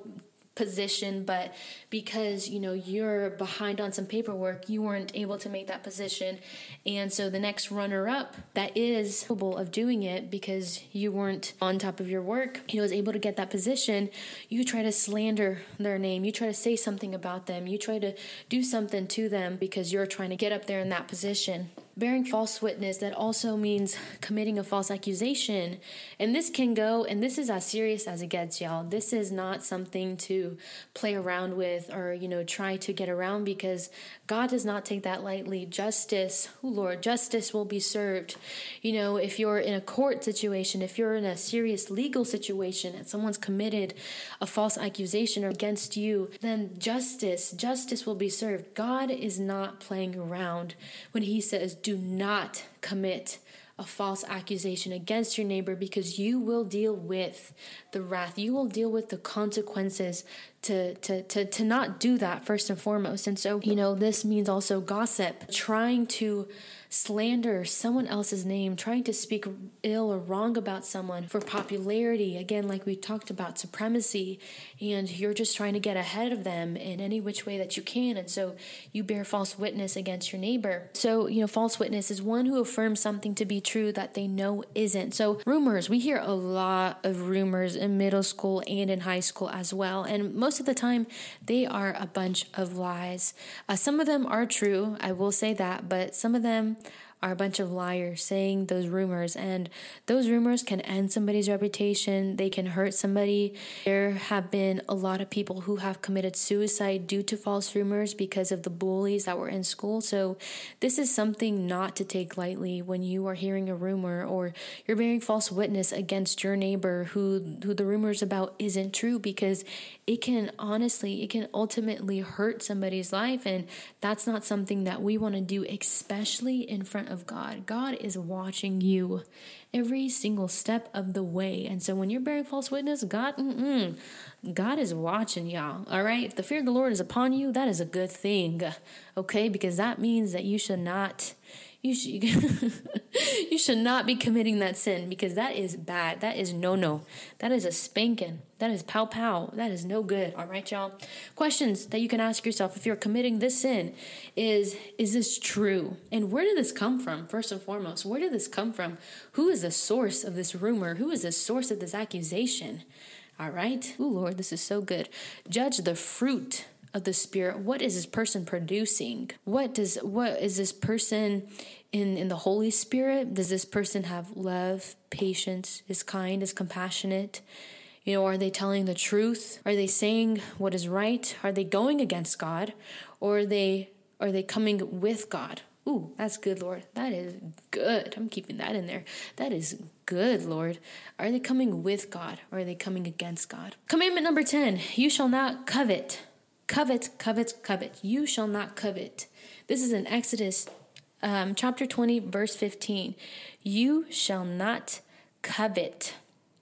position 0.55 1.25
but 1.25 1.53
because 1.89 2.47
you 2.47 2.61
know 2.61 2.71
you're 2.71 3.29
behind 3.31 3.81
on 3.81 3.91
some 3.91 4.05
paperwork 4.05 4.69
you 4.69 4.81
weren't 4.81 5.11
able 5.13 5.37
to 5.37 5.49
make 5.49 5.67
that 5.67 5.83
position. 5.83 6.39
And 6.85 7.11
so 7.11 7.29
the 7.29 7.39
next 7.39 7.71
runner 7.71 8.07
up 8.07 8.35
that 8.53 8.75
is 8.75 9.23
capable 9.23 9.57
of 9.57 9.69
doing 9.69 10.03
it 10.03 10.31
because 10.31 10.81
you 10.93 11.11
weren't 11.11 11.51
on 11.61 11.77
top 11.77 11.99
of 11.99 12.09
your 12.09 12.21
work 12.21 12.61
you 12.71 12.77
know 12.77 12.83
was 12.83 12.93
able 12.93 13.11
to 13.11 13.19
get 13.19 13.35
that 13.35 13.49
position 13.49 14.09
you 14.47 14.63
try 14.63 14.81
to 14.81 14.93
slander 14.93 15.59
their 15.77 15.99
name 15.99 16.23
you 16.23 16.31
try 16.31 16.47
to 16.47 16.53
say 16.53 16.77
something 16.77 17.13
about 17.13 17.47
them 17.47 17.67
you 17.67 17.77
try 17.77 17.99
to 17.99 18.15
do 18.47 18.63
something 18.63 19.07
to 19.07 19.27
them 19.27 19.57
because 19.57 19.91
you're 19.91 20.05
trying 20.05 20.29
to 20.29 20.37
get 20.37 20.53
up 20.53 20.65
there 20.65 20.79
in 20.79 20.87
that 20.87 21.09
position 21.09 21.69
bearing 21.97 22.25
false 22.25 22.61
witness 22.61 22.97
that 22.97 23.13
also 23.13 23.55
means 23.55 23.95
committing 24.19 24.59
a 24.59 24.63
false 24.63 24.91
accusation. 24.91 25.77
And 26.19 26.35
this 26.35 26.49
can 26.49 26.73
go 26.73 27.05
and 27.05 27.23
this 27.23 27.37
is 27.37 27.49
as 27.49 27.65
serious 27.65 28.05
as 28.05 28.21
it 28.21 28.27
gets 28.27 28.59
y'all. 28.59 28.83
This 28.83 29.13
is 29.13 29.31
not 29.31 29.63
something 29.63 30.17
to 30.17 30.57
play 30.93 31.15
around 31.15 31.55
with 31.55 31.93
or 31.93 32.13
you 32.13 32.27
know 32.27 32.43
try 32.43 32.75
to 32.77 32.91
get 32.91 33.07
around 33.07 33.45
because 33.45 33.89
god 34.27 34.49
does 34.49 34.65
not 34.65 34.83
take 34.83 35.03
that 35.03 35.23
lightly. 35.23 35.65
Justice 35.65 36.49
oh 36.63 36.67
lord 36.67 37.01
justice 37.01 37.53
will 37.53 37.63
be 37.63 37.79
served. 37.79 38.35
You 38.81 38.91
know 38.93 39.15
if 39.15 39.39
you're 39.39 39.59
in 39.59 39.73
a 39.73 39.81
court 39.81 40.23
situation 40.23 40.81
if 40.81 40.97
you're 40.97 41.15
in 41.15 41.23
a 41.23 41.37
serious 41.37 41.89
legal 41.89 42.25
situation 42.25 42.93
and 42.93 43.07
someone's 43.07 43.37
committed 43.37 43.93
a 44.41 44.45
false 44.45 44.77
accusation 44.77 45.45
against 45.45 45.95
you 45.95 46.29
then 46.41 46.71
justice 46.77 47.51
justice 47.51 48.05
will 48.05 48.15
be 48.15 48.29
served. 48.29 48.73
God 48.73 49.09
is 49.09 49.39
not 49.39 49.79
playing 49.79 50.17
around 50.17 50.75
when 51.13 51.23
he 51.23 51.39
says 51.39 51.77
do 51.85 51.95
not 51.95 52.65
commit 52.81 53.37
a 53.77 53.83
false 53.83 54.23
accusation 54.27 54.91
against 54.91 55.37
your 55.37 55.45
neighbor 55.45 55.75
because 55.75 56.17
you 56.17 56.39
will 56.39 56.63
deal 56.63 56.95
with 56.95 57.53
the 57.91 58.01
wrath. 58.01 58.39
You 58.39 58.53
will 58.53 58.65
deal 58.65 58.89
with 58.89 59.09
the 59.09 59.17
consequences 59.17 60.23
to, 60.63 60.95
to, 60.95 61.21
to, 61.21 61.45
to 61.45 61.63
not 61.63 61.99
do 61.99 62.17
that 62.17 62.43
first 62.43 62.71
and 62.71 62.81
foremost. 62.81 63.27
And 63.27 63.37
so, 63.37 63.61
you 63.61 63.75
know, 63.75 63.93
this 63.93 64.25
means 64.25 64.49
also 64.49 64.81
gossip, 64.81 65.51
trying 65.51 66.07
to 66.07 66.47
slander 66.89 67.65
someone 67.65 68.07
else's 68.07 68.45
name, 68.45 68.75
trying 68.75 69.03
to 69.03 69.13
speak 69.13 69.45
ill 69.83 70.11
or 70.11 70.17
wrong 70.17 70.57
about 70.57 70.85
someone 70.85 71.23
for 71.23 71.39
popularity. 71.39 72.37
Again, 72.37 72.67
like 72.67 72.85
we 72.85 72.95
talked 72.95 73.29
about, 73.29 73.57
supremacy, 73.57 74.39
and 74.79 75.09
you're 75.09 75.33
just 75.33 75.55
trying 75.55 75.73
to 75.73 75.79
get 75.79 75.97
ahead 75.97 76.31
of 76.31 76.43
them 76.43 76.75
in 76.75 76.99
any 76.99 77.19
which 77.19 77.45
way 77.45 77.57
that 77.57 77.77
you 77.77 77.83
can. 77.83 78.17
And 78.17 78.29
so 78.29 78.55
you 78.91 79.03
bear 79.03 79.23
false 79.23 79.57
witness 79.57 79.95
against 79.95 80.31
your 80.31 80.39
neighbor. 80.39 80.89
So, 80.93 81.27
you 81.27 81.41
know, 81.41 81.47
false 81.47 81.79
witness 81.79 82.11
is 82.11 82.21
one 82.21 82.45
who 82.45 82.59
affirms 82.59 82.99
something 82.99 83.35
to 83.35 83.45
be 83.45 83.61
true 83.61 83.91
that 83.91 84.13
they 84.13 84.27
know 84.27 84.63
isn't. 84.73 85.13
So, 85.13 85.39
rumors, 85.45 85.89
we 85.89 85.99
hear 85.99 86.17
a 86.17 86.33
lot 86.33 86.99
of 87.03 87.27
rumors 87.27 87.75
in 87.75 87.97
middle 87.97 88.23
school 88.23 88.63
and 88.67 88.89
in 88.89 89.01
high 89.01 89.19
school 89.19 89.49
as 89.49 89.73
well. 89.73 90.03
And 90.03 90.33
most 90.33 90.59
of 90.59 90.65
the 90.65 90.73
time, 90.73 91.07
they 91.45 91.65
are 91.65 91.95
a 91.99 92.05
bunch 92.05 92.45
of 92.53 92.77
lies. 92.77 93.33
Uh, 93.67 93.75
some 93.75 93.99
of 93.99 94.07
them 94.07 94.25
are 94.25 94.45
true, 94.45 94.97
I 94.99 95.11
will 95.11 95.31
say 95.31 95.53
that, 95.53 95.89
but 95.89 96.15
some 96.15 96.35
of 96.35 96.43
them 96.43 96.77
are 97.23 97.31
a 97.31 97.35
bunch 97.35 97.59
of 97.59 97.71
liars 97.71 98.23
saying 98.23 98.67
those 98.67 98.87
rumors, 98.87 99.35
and 99.35 99.69
those 100.05 100.29
rumors 100.29 100.61
can 100.61 100.81
end 100.81 101.11
somebody's 101.11 101.49
reputation. 101.49 102.35
They 102.35 102.49
can 102.49 102.67
hurt 102.67 102.93
somebody. 102.93 103.55
There 103.85 104.11
have 104.11 104.51
been 104.51 104.81
a 104.87 104.93
lot 104.93 105.21
of 105.21 105.29
people 105.29 105.61
who 105.61 105.77
have 105.77 106.01
committed 106.01 106.35
suicide 106.35 107.07
due 107.07 107.23
to 107.23 107.37
false 107.37 107.73
rumors 107.75 108.13
because 108.13 108.51
of 108.51 108.63
the 108.63 108.69
bullies 108.69 109.25
that 109.25 109.39
were 109.39 109.49
in 109.49 109.63
school. 109.63 110.01
So, 110.01 110.37
this 110.81 110.99
is 110.99 111.13
something 111.13 111.65
not 111.65 111.95
to 111.95 112.03
take 112.03 112.37
lightly 112.37 112.81
when 112.81 113.01
you 113.01 113.25
are 113.27 113.33
hearing 113.33 113.69
a 113.69 113.75
rumor 113.75 114.23
or 114.23 114.53
you're 114.85 114.97
bearing 114.97 115.21
false 115.21 115.51
witness 115.51 115.91
against 115.91 116.43
your 116.43 116.55
neighbor 116.55 117.05
who 117.05 117.57
who 117.63 117.73
the 117.73 117.85
rumors 117.85 118.21
about 118.21 118.53
isn't 118.59 118.93
true 118.93 119.19
because 119.19 119.63
it 120.05 120.21
can 120.21 120.51
honestly, 120.59 121.23
it 121.23 121.29
can 121.29 121.47
ultimately 121.53 122.19
hurt 122.19 122.61
somebody's 122.61 123.11
life. 123.11 123.45
And 123.45 123.67
that's 124.01 124.27
not 124.27 124.43
something 124.43 124.83
that 124.83 125.01
we 125.01 125.17
want 125.17 125.35
to 125.35 125.41
do, 125.41 125.63
especially 125.63 126.59
in 126.61 126.83
front 126.83 127.09
of 127.09 127.14
God. 127.23 127.65
God 127.65 127.95
is 128.01 128.17
watching 128.17 128.81
you 128.81 129.23
every 129.73 130.09
single 130.09 130.47
step 130.47 130.89
of 130.93 131.13
the 131.13 131.23
way. 131.23 131.65
And 131.65 131.83
so 131.83 131.95
when 131.95 132.09
you're 132.09 132.21
bearing 132.21 132.43
false 132.43 132.71
witness, 132.71 133.03
God, 133.03 133.35
God 134.53 134.79
is 134.79 134.93
watching 134.93 135.47
y'all. 135.47 135.85
All 135.89 136.03
right. 136.03 136.25
If 136.25 136.35
the 136.35 136.43
fear 136.43 136.59
of 136.59 136.65
the 136.65 136.71
Lord 136.71 136.91
is 136.91 136.99
upon 136.99 137.33
you, 137.33 137.51
that 137.51 137.67
is 137.67 137.79
a 137.79 137.85
good 137.85 138.11
thing. 138.11 138.63
Okay. 139.15 139.49
Because 139.49 139.77
that 139.77 139.99
means 139.99 140.31
that 140.31 140.45
you 140.45 140.57
should 140.57 140.79
not 140.79 141.33
you 141.85 141.93
should 141.93 142.23
you 143.51 143.57
should 143.57 143.77
not 143.77 144.05
be 144.05 144.15
committing 144.15 144.59
that 144.59 144.77
sin 144.77 145.07
because 145.07 145.35
that 145.35 145.55
is 145.55 145.75
bad. 145.75 146.19
That 146.21 146.35
is 146.35 146.51
no 146.51 146.75
no. 146.75 147.05
That 147.39 147.51
is 147.51 147.63
a 147.63 147.71
spanking. 147.71 148.39
That 148.57 148.71
is 148.71 148.81
pow 148.81 149.05
pow. 149.05 149.51
That 149.53 149.71
is 149.71 149.85
no 149.85 150.01
good. 150.01 150.33
All 150.35 150.47
right, 150.47 150.69
y'all. 150.69 150.93
Questions 151.35 151.87
that 151.87 152.01
you 152.01 152.07
can 152.07 152.19
ask 152.19 152.45
yourself 152.45 152.75
if 152.75 152.85
you're 152.85 152.95
committing 152.95 153.39
this 153.39 153.61
sin 153.61 153.93
is 154.35 154.75
is 154.97 155.13
this 155.13 155.37
true? 155.37 155.97
And 156.11 156.31
where 156.31 156.43
did 156.43 156.57
this 156.57 156.71
come 156.71 156.99
from? 156.99 157.27
First 157.27 157.51
and 157.51 157.61
foremost, 157.61 158.05
where 158.05 158.19
did 158.19 158.33
this 158.33 158.47
come 158.47 158.73
from? 158.73 158.97
Who 159.33 159.49
is 159.49 159.61
the 159.61 159.71
source 159.71 160.23
of 160.23 160.35
this 160.35 160.55
rumor? 160.55 160.95
Who 160.95 161.11
is 161.11 161.21
the 161.21 161.31
source 161.31 161.69
of 161.69 161.79
this 161.79 161.93
accusation? 161.93 162.81
All 163.39 163.51
right. 163.51 163.95
Oh 163.99 164.07
Lord, 164.07 164.37
this 164.37 164.51
is 164.51 164.61
so 164.61 164.81
good. 164.81 165.09
Judge 165.47 165.77
the 165.77 165.95
fruit 165.95 166.65
of 166.95 167.03
the 167.03 167.13
spirit 167.13 167.59
what 167.59 167.81
is 167.81 167.93
this 167.95 168.05
person 168.05 168.45
producing 168.45 169.29
what 169.43 169.73
does 169.73 169.97
what 169.97 170.39
is 170.41 170.55
this 170.55 170.71
person 170.71 171.45
in 171.95 172.17
in 172.17 172.27
the 172.27 172.43
holy 172.47 172.71
spirit 172.71 173.33
does 173.33 173.49
this 173.49 173.63
person 173.63 174.03
have 174.03 174.35
love 174.35 174.95
patience 175.09 175.81
is 175.87 176.03
kind 176.03 176.43
is 176.43 176.51
compassionate 176.51 177.39
you 178.03 178.13
know 178.13 178.25
are 178.25 178.37
they 178.37 178.49
telling 178.49 178.83
the 178.83 178.93
truth 178.93 179.61
are 179.65 179.75
they 179.75 179.87
saying 179.87 180.41
what 180.57 180.73
is 180.73 180.89
right 180.89 181.37
are 181.41 181.53
they 181.53 181.63
going 181.63 182.01
against 182.01 182.37
god 182.37 182.73
or 183.21 183.39
are 183.39 183.45
they 183.45 183.89
are 184.19 184.31
they 184.31 184.43
coming 184.43 184.99
with 184.99 185.29
god 185.29 185.61
Ooh, 185.87 186.13
that's 186.17 186.37
good, 186.37 186.63
Lord. 186.63 186.81
That 186.95 187.13
is 187.13 187.35
good. 187.69 188.15
I'm 188.17 188.27
keeping 188.27 188.57
that 188.57 188.75
in 188.75 188.87
there. 188.87 189.03
That 189.35 189.53
is 189.53 189.79
good, 190.07 190.43
Lord. 190.43 190.79
Are 191.19 191.29
they 191.29 191.39
coming 191.39 191.83
with 191.83 192.09
God 192.09 192.39
or 192.51 192.57
are 192.57 192.63
they 192.63 192.73
coming 192.73 193.05
against 193.05 193.49
God? 193.49 193.75
Commandment 193.87 194.23
number 194.23 194.41
10 194.41 194.79
You 194.95 195.11
shall 195.11 195.29
not 195.29 195.67
covet. 195.67 196.23
Covet, 196.65 197.11
covet, 197.19 197.53
covet. 197.61 197.99
You 198.01 198.25
shall 198.25 198.47
not 198.47 198.75
covet. 198.75 199.27
This 199.67 199.83
is 199.83 199.93
in 199.93 200.07
Exodus 200.07 200.67
um, 201.21 201.55
chapter 201.55 201.85
20, 201.85 202.19
verse 202.19 202.55
15. 202.55 203.15
You 203.63 204.05
shall 204.09 204.45
not 204.45 205.01
covet. 205.41 206.15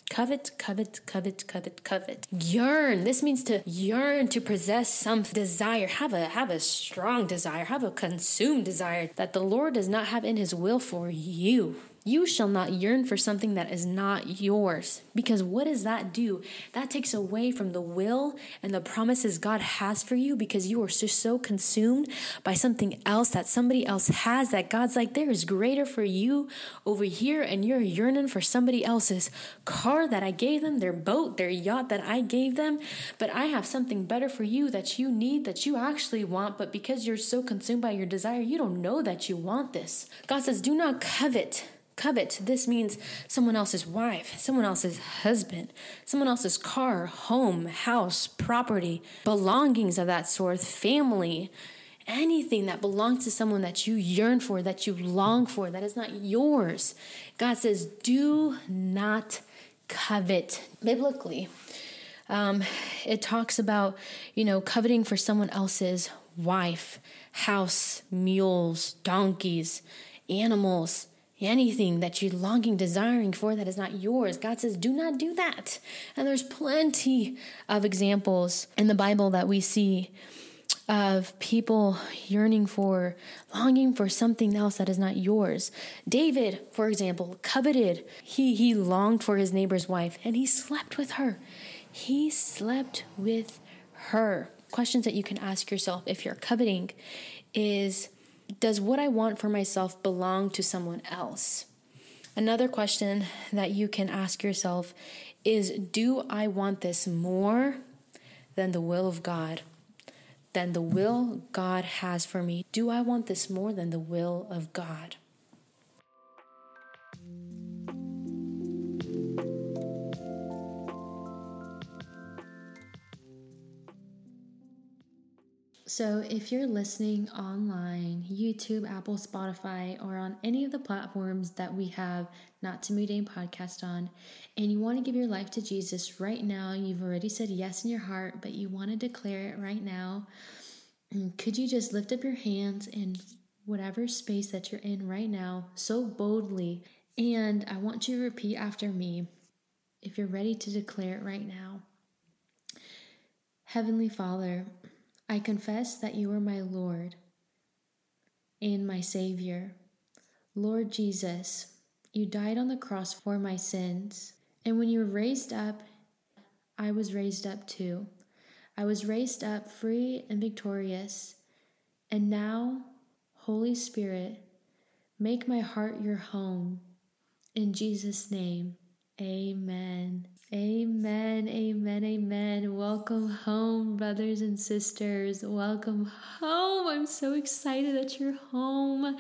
Covet, 0.09 0.51
covet, 0.57 0.99
covet, 1.05 1.47
covet, 1.47 1.83
covet. 1.83 2.27
Yearn. 2.31 3.03
This 3.03 3.23
means 3.23 3.43
to 3.45 3.63
yearn, 3.65 4.27
to 4.27 4.39
possess 4.39 4.93
some 4.93 5.23
desire. 5.23 5.87
Have 5.87 6.13
a 6.13 6.25
have 6.25 6.51
a 6.51 6.59
strong 6.59 7.25
desire. 7.25 7.65
Have 7.65 7.83
a 7.83 7.89
consumed 7.89 8.65
desire 8.65 9.09
that 9.15 9.33
the 9.33 9.41
Lord 9.41 9.73
does 9.73 9.89
not 9.89 10.07
have 10.07 10.23
in 10.23 10.37
his 10.37 10.53
will 10.53 10.79
for 10.79 11.09
you. 11.09 11.77
You 12.05 12.25
shall 12.25 12.49
not 12.49 12.73
yearn 12.73 13.05
for 13.05 13.15
something 13.15 13.53
that 13.53 13.71
is 13.71 13.85
not 13.85 14.41
yours. 14.41 15.01
Because 15.15 15.41
what 15.41 15.65
does 15.65 15.83
that 15.83 16.13
do? 16.13 16.41
That 16.73 16.89
takes 16.89 17.13
away 17.13 17.51
from 17.51 17.71
the 17.71 17.81
will 17.81 18.35
and 18.61 18.73
the 18.73 18.81
promises 18.81 19.37
God 19.37 19.61
has 19.61 20.03
for 20.03 20.15
you 20.15 20.35
because 20.35 20.67
you 20.67 20.83
are 20.83 20.87
just 20.87 21.19
so 21.19 21.39
consumed 21.39 22.09
by 22.43 22.55
something 22.55 23.01
else 23.05 23.29
that 23.29 23.47
somebody 23.47 23.85
else 23.85 24.09
has 24.09 24.51
that 24.51 24.69
God's 24.69 24.97
like, 24.97 25.13
there 25.13 25.29
is 25.29 25.45
greater 25.45 25.85
for 25.85 26.03
you 26.03 26.49
over 26.85 27.05
here, 27.05 27.41
and 27.41 27.63
you're 27.63 27.79
yearning 27.79 28.27
for 28.27 28.41
somebody 28.41 28.83
else's 28.83 29.31
car 29.63 30.07
that 30.07 30.23
I 30.23 30.31
gave 30.31 30.61
them, 30.61 30.79
their 30.79 30.93
boat, 30.93 31.37
their 31.37 31.49
yacht 31.49 31.89
that 31.89 32.01
I 32.01 32.21
gave 32.21 32.55
them. 32.55 32.79
But 33.17 33.29
I 33.29 33.45
have 33.45 33.65
something 33.65 34.03
better 34.03 34.27
for 34.27 34.43
you 34.43 34.69
that 34.71 34.99
you 34.99 35.09
need, 35.09 35.45
that 35.45 35.65
you 35.65 35.77
actually 35.77 36.25
want, 36.25 36.57
but 36.57 36.71
because 36.73 37.07
you're 37.07 37.17
so 37.17 37.41
consumed 37.41 37.81
by 37.81 37.91
your 37.91 38.05
desire, 38.05 38.41
you 38.41 38.57
don't 38.57 38.81
know 38.81 39.01
that 39.01 39.29
you 39.29 39.37
want 39.37 39.71
this. 39.71 40.07
God 40.27 40.43
says, 40.43 40.59
do 40.61 40.75
not 40.75 40.99
covet 40.99 41.65
Covet, 41.95 42.39
this 42.41 42.67
means 42.67 42.97
someone 43.27 43.55
else's 43.55 43.85
wife, 43.85 44.37
someone 44.39 44.65
else's 44.65 44.99
husband, 44.99 45.71
someone 46.05 46.27
else's 46.27 46.57
car, 46.57 47.05
home, 47.05 47.67
house, 47.67 48.25
property, 48.27 49.01
belongings 49.23 49.97
of 49.97 50.07
that 50.07 50.27
sort, 50.27 50.59
family, 50.59 51.51
anything 52.07 52.65
that 52.65 52.81
belongs 52.81 53.23
to 53.25 53.31
someone 53.31 53.61
that 53.61 53.85
you 53.85 53.95
yearn 53.95 54.39
for, 54.39 54.61
that 54.61 54.87
you 54.87 54.93
long 54.95 55.45
for, 55.45 55.69
that 55.69 55.83
is 55.83 55.95
not 55.95 56.13
yours. 56.13 56.95
God 57.37 57.57
says, 57.57 57.85
do 57.85 58.57
not 58.67 59.41
covet 59.87 60.67
biblically. 60.83 61.47
Um, 62.27 62.63
it 63.05 63.21
talks 63.21 63.59
about, 63.59 63.97
you 64.33 64.45
know, 64.45 64.61
coveting 64.61 65.03
for 65.03 65.17
someone 65.17 65.49
else's 65.51 66.09
wife, 66.35 66.99
house, 67.31 68.01
mules, 68.09 68.93
donkeys, 69.03 69.81
animals 70.29 71.07
anything 71.43 71.99
that 71.99 72.21
you're 72.21 72.31
longing, 72.31 72.77
desiring 72.77 73.33
for 73.33 73.55
that 73.55 73.67
is 73.67 73.77
not 73.77 73.99
yours. 73.99 74.37
God 74.37 74.59
says, 74.59 74.77
do 74.77 74.91
not 74.91 75.17
do 75.17 75.33
that. 75.33 75.79
And 76.15 76.27
there's 76.27 76.43
plenty 76.43 77.37
of 77.69 77.85
examples 77.85 78.67
in 78.77 78.87
the 78.87 78.95
Bible 78.95 79.29
that 79.31 79.47
we 79.47 79.59
see 79.59 80.11
of 80.89 81.37
people 81.39 81.97
yearning 82.27 82.65
for, 82.65 83.15
longing 83.53 83.93
for 83.93 84.09
something 84.09 84.55
else 84.55 84.77
that 84.77 84.89
is 84.89 84.99
not 84.99 85.15
yours. 85.15 85.71
David, 86.07 86.61
for 86.71 86.89
example, 86.89 87.37
coveted. 87.41 88.03
He 88.21 88.55
he 88.55 88.73
longed 88.73 89.23
for 89.23 89.37
his 89.37 89.53
neighbor's 89.53 89.87
wife 89.87 90.17
and 90.23 90.35
he 90.35 90.45
slept 90.45 90.97
with 90.97 91.11
her. 91.11 91.39
He 91.89 92.29
slept 92.29 93.05
with 93.17 93.59
her. 93.93 94.49
Questions 94.71 95.05
that 95.05 95.13
you 95.13 95.23
can 95.23 95.37
ask 95.37 95.71
yourself 95.71 96.03
if 96.05 96.25
you're 96.25 96.35
coveting 96.35 96.91
is 97.53 98.09
does 98.59 98.81
what 98.81 98.99
I 98.99 99.07
want 99.07 99.39
for 99.39 99.49
myself 99.49 100.01
belong 100.03 100.49
to 100.51 100.63
someone 100.63 101.01
else? 101.09 101.65
Another 102.35 102.67
question 102.67 103.25
that 103.51 103.71
you 103.71 103.87
can 103.87 104.09
ask 104.09 104.43
yourself 104.43 104.93
is 105.45 105.71
Do 105.71 106.25
I 106.29 106.47
want 106.47 106.81
this 106.81 107.07
more 107.07 107.77
than 108.55 108.71
the 108.71 108.81
will 108.81 109.07
of 109.07 109.23
God? 109.23 109.61
Than 110.53 110.73
the 110.73 110.81
will 110.81 111.41
God 111.51 111.83
has 111.83 112.25
for 112.25 112.43
me? 112.43 112.65
Do 112.71 112.89
I 112.89 113.01
want 113.01 113.27
this 113.27 113.49
more 113.49 113.73
than 113.73 113.89
the 113.89 113.99
will 113.99 114.47
of 114.49 114.73
God? 114.73 115.15
So, 125.95 126.23
if 126.27 126.51
you're 126.51 126.65
listening 126.65 127.29
online, 127.29 128.25
YouTube, 128.27 128.89
Apple, 128.89 129.15
Spotify, 129.15 130.03
or 130.03 130.17
on 130.17 130.37
any 130.43 130.65
of 130.65 130.71
the 130.71 130.79
platforms 130.79 131.51
that 131.51 131.71
we 131.71 131.89
have 131.89 132.31
Not 132.63 132.81
to 132.81 133.05
Day 133.05 133.21
podcast 133.21 133.83
on, 133.83 134.09
and 134.57 134.71
you 134.71 134.79
want 134.79 134.97
to 134.97 135.03
give 135.03 135.13
your 135.13 135.27
life 135.27 135.51
to 135.51 135.61
Jesus 135.61 136.19
right 136.19 136.43
now, 136.43 136.73
you've 136.73 137.03
already 137.03 137.29
said 137.29 137.49
yes 137.49 137.83
in 137.83 137.91
your 137.91 137.99
heart, 137.99 138.41
but 138.41 138.53
you 138.53 138.69
want 138.69 138.89
to 138.89 138.97
declare 138.97 139.49
it 139.49 139.59
right 139.59 139.83
now, 139.83 140.25
mm, 141.13 141.37
could 141.37 141.59
you 141.59 141.67
just 141.67 141.93
lift 141.93 142.11
up 142.11 142.23
your 142.23 142.37
hands 142.37 142.87
in 142.87 143.17
whatever 143.67 144.07
space 144.07 144.47
that 144.47 144.71
you're 144.71 144.81
in 144.81 145.07
right 145.07 145.29
now 145.29 145.67
so 145.75 146.03
boldly? 146.03 146.83
And 147.19 147.65
I 147.69 147.77
want 147.77 148.07
you 148.07 148.17
to 148.17 148.23
repeat 148.23 148.55
after 148.55 148.89
me 148.89 149.27
if 150.01 150.17
you're 150.17 150.25
ready 150.25 150.55
to 150.55 150.71
declare 150.71 151.17
it 151.17 151.23
right 151.23 151.47
now. 151.47 151.83
Heavenly 153.65 154.09
Father, 154.09 154.65
I 155.33 155.39
confess 155.39 155.95
that 155.95 156.13
you 156.13 156.31
are 156.31 156.39
my 156.39 156.61
Lord 156.61 157.15
and 158.61 158.85
my 158.85 159.01
Savior. 159.01 159.73
Lord 160.53 160.91
Jesus, 160.91 161.73
you 162.11 162.27
died 162.27 162.59
on 162.59 162.67
the 162.67 162.77
cross 162.77 163.15
for 163.15 163.39
my 163.39 163.55
sins. 163.55 164.33
And 164.63 164.77
when 164.77 164.89
you 164.89 164.99
were 164.99 165.05
raised 165.05 165.51
up, 165.51 165.81
I 166.77 166.91
was 166.91 167.15
raised 167.15 167.47
up 167.47 167.65
too. 167.65 168.05
I 168.77 168.85
was 168.85 169.07
raised 169.07 169.43
up 169.43 169.71
free 169.71 170.23
and 170.29 170.39
victorious. 170.39 171.33
And 172.11 172.29
now, 172.29 172.83
Holy 173.33 173.73
Spirit, 173.73 174.39
make 175.17 175.47
my 175.47 175.61
heart 175.61 175.99
your 175.99 176.17
home. 176.17 176.79
In 177.55 177.73
Jesus' 177.73 178.29
name, 178.29 178.75
amen. 179.19 180.27
Amen, 180.53 181.47
amen, 181.47 182.03
amen. 182.03 182.77
Welcome 182.77 183.27
home, 183.27 183.97
brothers 183.97 184.41
and 184.41 184.59
sisters. 184.59 185.43
Welcome 185.43 186.11
home. 186.39 186.85
I'm 186.85 187.07
so 187.07 187.33
excited 187.33 187.95
that 187.95 188.19
you're 188.19 188.37
home. 188.51 189.17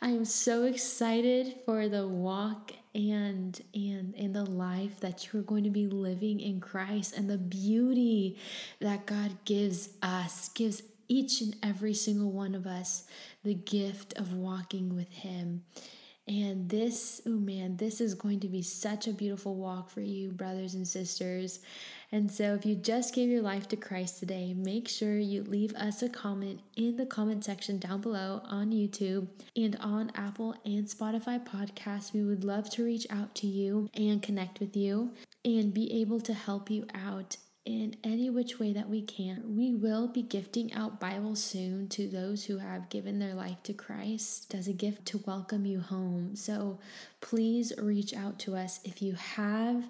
I 0.00 0.10
am 0.10 0.24
so 0.24 0.62
excited 0.66 1.56
for 1.64 1.88
the 1.88 2.06
walk 2.06 2.70
and 2.94 3.60
and 3.74 4.14
and 4.14 4.32
the 4.32 4.44
life 4.44 5.00
that 5.00 5.32
you're 5.32 5.42
going 5.42 5.64
to 5.64 5.70
be 5.70 5.88
living 5.88 6.38
in 6.38 6.60
Christ 6.60 7.12
and 7.16 7.28
the 7.28 7.38
beauty 7.38 8.38
that 8.78 9.04
God 9.04 9.32
gives 9.44 9.88
us, 10.00 10.48
gives 10.50 10.84
each 11.08 11.40
and 11.40 11.56
every 11.60 11.94
single 11.94 12.30
one 12.30 12.54
of 12.54 12.68
us 12.68 13.02
the 13.42 13.54
gift 13.54 14.16
of 14.16 14.32
walking 14.32 14.94
with 14.94 15.10
him. 15.10 15.64
And 16.28 16.68
this, 16.68 17.22
oh 17.26 17.30
man, 17.30 17.78
this 17.78 18.02
is 18.02 18.14
going 18.14 18.40
to 18.40 18.48
be 18.48 18.60
such 18.60 19.08
a 19.08 19.12
beautiful 19.12 19.54
walk 19.54 19.88
for 19.88 20.02
you, 20.02 20.30
brothers 20.30 20.74
and 20.74 20.86
sisters. 20.86 21.60
And 22.12 22.30
so, 22.30 22.54
if 22.54 22.66
you 22.66 22.74
just 22.74 23.14
gave 23.14 23.30
your 23.30 23.40
life 23.40 23.66
to 23.68 23.76
Christ 23.76 24.18
today, 24.18 24.52
make 24.54 24.88
sure 24.88 25.18
you 25.18 25.42
leave 25.42 25.74
us 25.74 26.02
a 26.02 26.08
comment 26.08 26.60
in 26.76 26.96
the 26.96 27.06
comment 27.06 27.44
section 27.44 27.78
down 27.78 28.02
below 28.02 28.42
on 28.44 28.72
YouTube 28.72 29.28
and 29.56 29.76
on 29.80 30.12
Apple 30.14 30.54
and 30.66 30.86
Spotify 30.86 31.42
podcasts. 31.42 32.12
We 32.12 32.22
would 32.22 32.44
love 32.44 32.68
to 32.70 32.84
reach 32.84 33.06
out 33.08 33.34
to 33.36 33.46
you 33.46 33.88
and 33.94 34.22
connect 34.22 34.60
with 34.60 34.76
you 34.76 35.12
and 35.44 35.72
be 35.72 36.00
able 36.00 36.20
to 36.20 36.34
help 36.34 36.70
you 36.70 36.86
out 36.94 37.38
in 37.68 37.94
any 38.02 38.30
which 38.30 38.58
way 38.58 38.72
that 38.72 38.88
we 38.88 39.02
can. 39.02 39.54
We 39.54 39.74
will 39.74 40.08
be 40.08 40.22
gifting 40.22 40.72
out 40.72 40.98
Bibles 40.98 41.44
soon 41.44 41.86
to 41.88 42.08
those 42.08 42.46
who 42.46 42.56
have 42.56 42.88
given 42.88 43.18
their 43.18 43.34
life 43.34 43.62
to 43.64 43.74
Christ 43.74 44.54
as 44.54 44.68
a 44.68 44.72
gift 44.72 45.04
to 45.08 45.22
welcome 45.26 45.66
you 45.66 45.80
home. 45.80 46.34
So 46.34 46.78
please 47.20 47.74
reach 47.76 48.14
out 48.14 48.38
to 48.40 48.56
us 48.56 48.80
if 48.84 49.02
you 49.02 49.12
have 49.12 49.84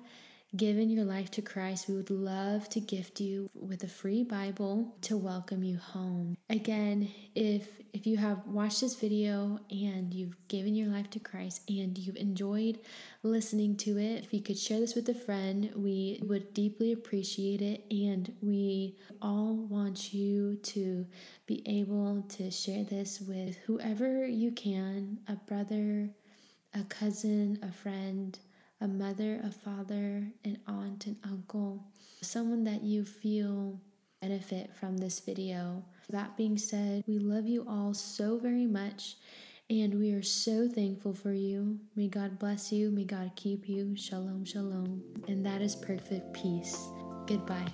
given 0.57 0.89
your 0.89 1.05
life 1.05 1.31
to 1.33 1.43
Christ, 1.43 1.89
we 1.89 1.97
would 1.97 2.11
love 2.11 2.69
to 2.71 2.81
gift 2.81 3.21
you 3.21 3.51
with 3.55 3.85
a 3.85 3.89
free 3.89 4.23
Bible 4.23 4.97
to 5.03 5.17
welcome 5.17 5.63
you 5.63 5.79
home. 5.79 6.37
Again, 6.49 7.11
if 7.35 7.69
if 7.93 8.07
you 8.07 8.19
have 8.19 8.47
watched 8.47 8.83
this 8.83 8.95
video 8.95 9.59
and 9.71 10.13
you've 10.13 10.37
given 10.49 10.75
your 10.75 10.89
life 10.89 11.09
to 11.11 11.19
Christ 11.19 11.63
and 11.69 11.97
you've 11.97 12.17
enjoyed 12.17 12.79
listening 13.23 13.77
to 13.79 13.99
it, 13.99 14.25
if 14.25 14.33
you 14.33 14.43
could 14.43 14.59
share 14.59 14.79
this 14.79 14.95
with 14.95 15.09
a 15.09 15.15
friend, 15.15 15.73
we 15.75 16.21
would 16.23 16.53
deeply 16.53 16.93
appreciate 16.93 17.63
it 17.63 17.85
and 17.91 18.33
we 18.43 18.97
all 19.23 19.57
want 19.57 20.13
you 20.13 20.57
to 20.57 21.07
be 21.47 21.63
able 21.67 22.23
to 22.29 22.51
share 22.51 22.85
this 22.85 23.21
with 23.21 23.57
whoever 23.67 24.27
you 24.27 24.53
can, 24.53 25.19
a 25.27 25.37
brother, 25.37 26.11
a 26.75 26.85
cousin, 26.85 27.59
a 27.63 27.73
friend, 27.73 28.39
a 28.81 28.89
mother, 28.89 29.41
a 29.45 29.51
father, 29.51 30.29
an 30.45 30.59
aunt, 30.67 31.07
an 31.07 31.17
uncle, 31.25 31.85
someone 32.23 32.65
that 32.65 32.83
you 32.83 33.05
feel 33.05 33.81
benefit 34.21 34.71
from 34.75 34.97
this 34.99 35.21
video. 35.21 35.85
That 36.11 36.37
being 36.37 36.59
said, 36.59 37.05
we 37.07 37.19
love 37.19 37.47
you 37.47 37.67
all 37.69 37.95
so 37.95 38.39
very 38.39 38.67
much 38.67 39.17
And 39.71 39.99
we 39.99 40.13
are 40.13 40.23
so 40.23 40.67
thankful 40.67 41.13
for 41.15 41.33
you. 41.33 41.79
May 41.95 42.09
God 42.09 42.39
bless 42.39 42.73
you. 42.73 42.91
May 42.91 43.05
God 43.05 43.33
keep 43.37 43.69
you. 43.69 43.95
Shalom, 43.97 44.45
shalom. 44.45 45.03
And 45.29 45.45
that 45.45 45.61
is 45.61 45.77
perfect 45.77 46.33
peace. 46.33 46.89
Goodbye. 47.27 47.67